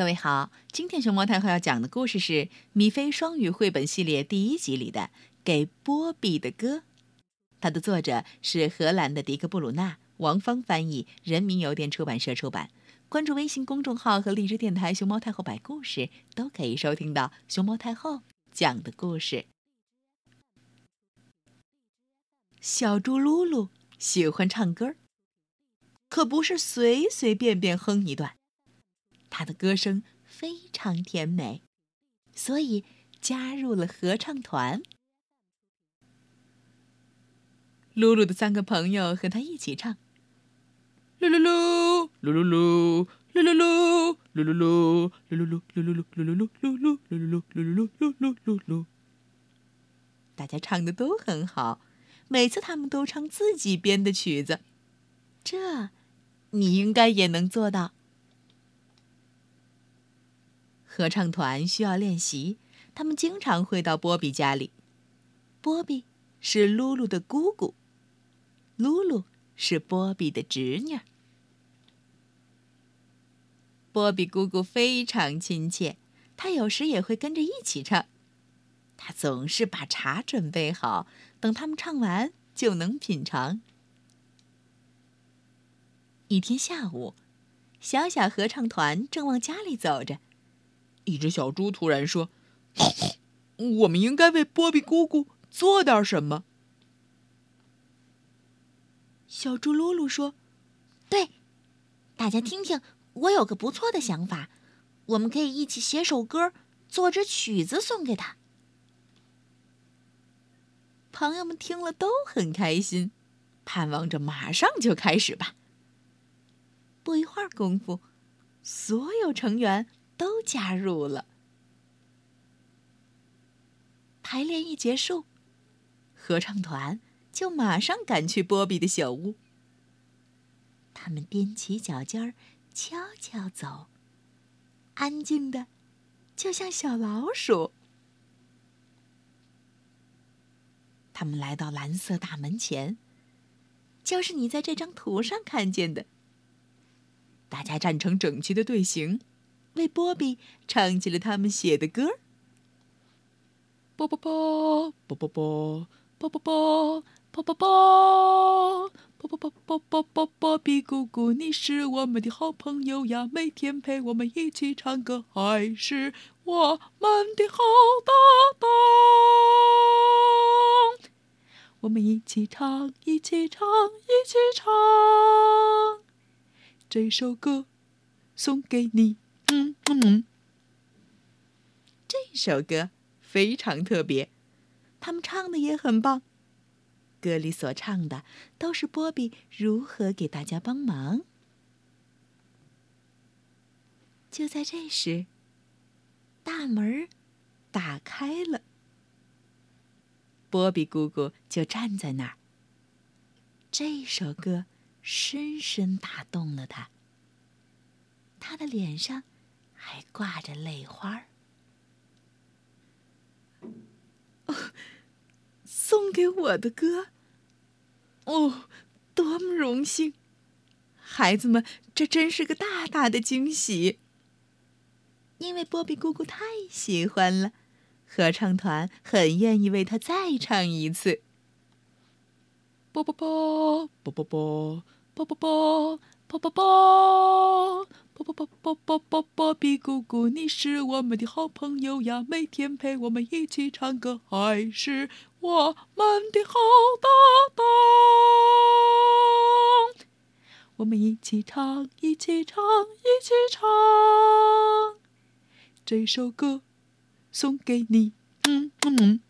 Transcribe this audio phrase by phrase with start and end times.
[0.00, 2.32] 各位好，今天熊猫太后要讲的故事是
[2.72, 5.00] 《米菲双语绘本系列》第一集里的
[5.44, 6.76] 《给波比的歌》，
[7.60, 12.70] 它的作者是荷兰的迪克·布鲁纳，王芳翻译，人民邮电出版社出版。
[13.10, 19.44] 关注微信公众号和荔枝电台“熊猫太后摆故事”，都可以收听到熊猫太后讲的故事。
[22.62, 24.94] 小猪噜噜喜欢唱歌，
[26.08, 28.39] 可不是随随便便哼一段。
[29.40, 31.62] 他的歌声非常甜美，
[32.34, 32.84] 所以
[33.22, 34.82] 加入了合唱团。
[37.94, 39.96] 露露的三个朋友和他一起唱：
[41.18, 48.84] 噜噜噜，噜噜噜，噜噜噜，噜噜噜，噜噜噜，噜噜噜，噜噜噜，噜噜噜，噜噜噜，噜噜噜，噜噜噜，噜噜。
[50.34, 51.80] 大家唱的都很好，
[52.28, 54.60] 每次他们都唱自己编的曲子，
[55.42, 55.88] 这
[56.50, 57.94] 你应该也能做到。
[60.92, 62.58] 合唱团需要练习，
[62.96, 64.72] 他们经常会到波比家里。
[65.60, 66.04] 波比
[66.40, 67.76] 是露露的姑姑，
[68.74, 69.22] 露露
[69.54, 70.98] 是波比的侄女。
[73.92, 75.96] 波比姑姑非常亲切，
[76.36, 78.06] 她有时也会跟着一起唱。
[78.96, 81.06] 她总是把茶准备好，
[81.38, 83.60] 等他们唱完就能品尝。
[86.26, 87.14] 一天下午，
[87.78, 90.18] 小小合唱团正往家里走着。
[91.10, 92.30] 一只小猪突然说
[93.82, 96.44] ：“我们应该为波比姑姑做点什么。”
[99.26, 100.34] 小猪噜噜说
[101.10, 101.30] ：“对，
[102.16, 102.80] 大家听听，
[103.12, 104.48] 我有个不错的想法，
[105.06, 106.52] 我们可以一起写首歌，
[106.88, 108.36] 做支曲子送给他。”
[111.12, 113.10] 朋友们听了都很开心，
[113.64, 115.54] 盼望着马上就开始吧。
[117.02, 118.00] 不一会儿功夫，
[118.62, 119.86] 所有成员。
[120.20, 121.24] 都加入了。
[124.22, 125.24] 排练一结束，
[126.14, 127.00] 合唱团
[127.32, 129.34] 就马上赶去波比的小屋。
[130.92, 132.34] 他们踮起脚尖，
[132.74, 133.86] 悄悄走，
[134.96, 135.68] 安静的，
[136.36, 137.72] 就像小老鼠。
[141.14, 142.98] 他们来到蓝色大门前，
[144.04, 146.04] 就是你在这张图上看见的。
[147.48, 149.20] 大家站成整齐的队形。
[149.74, 152.18] 为波比唱起了他们写的歌。
[153.96, 157.54] 波波波波波波波波波波波
[159.18, 166.14] 波波波波波波波比姑姑，你是我们的好朋友呀，每天陪我们一起唱歌，还是
[166.44, 167.58] 我们的好
[168.04, 168.12] 搭
[168.58, 168.68] 档。
[171.80, 174.70] 我们一起唱，一起唱，一起唱，
[176.88, 177.66] 这首歌
[178.34, 179.16] 送给你。
[179.52, 180.24] 嗯嗯，
[182.06, 182.90] 这首歌
[183.20, 184.30] 非常特别，
[185.00, 186.22] 他们唱的也很棒。
[187.20, 188.24] 歌里所唱的
[188.56, 191.22] 都是波比如何给大家帮忙。
[194.30, 195.26] 就在这时，
[196.44, 197.08] 大门
[197.72, 198.62] 打开了，
[200.48, 202.36] 波比姑姑就站在那儿。
[203.72, 204.66] 这首歌
[205.02, 206.90] 深深打动了他，
[208.38, 209.24] 他的脸上。
[209.82, 211.24] 还挂着泪花
[214.46, 214.72] 儿，
[215.64, 217.06] 送给我的歌。
[218.24, 218.66] 哦，
[219.14, 220.12] 多么荣幸！
[220.94, 221.64] 孩子们，
[221.94, 223.98] 这真是个大大的惊喜。
[225.38, 227.52] 因为波比姑姑太喜欢了，
[228.06, 231.22] 合唱团很愿意为他再唱一次。
[232.92, 235.98] 啵啵啵啵啵啵啵啵啵
[236.28, 237.88] 啵啵啵。
[238.32, 245.10] 啵啵啵啵啵啵比姑姑，你是我们的好朋友呀，每天陪我们一起唱歌，还是
[245.40, 246.54] 我们的好
[247.00, 247.08] 搭
[247.54, 247.64] 档。
[250.76, 252.62] 我们一起唱，一起唱，
[253.00, 253.60] 一起唱，
[255.84, 256.62] 这首歌
[257.32, 258.12] 送给你。
[258.48, 259.20] 嗯嗯嗯。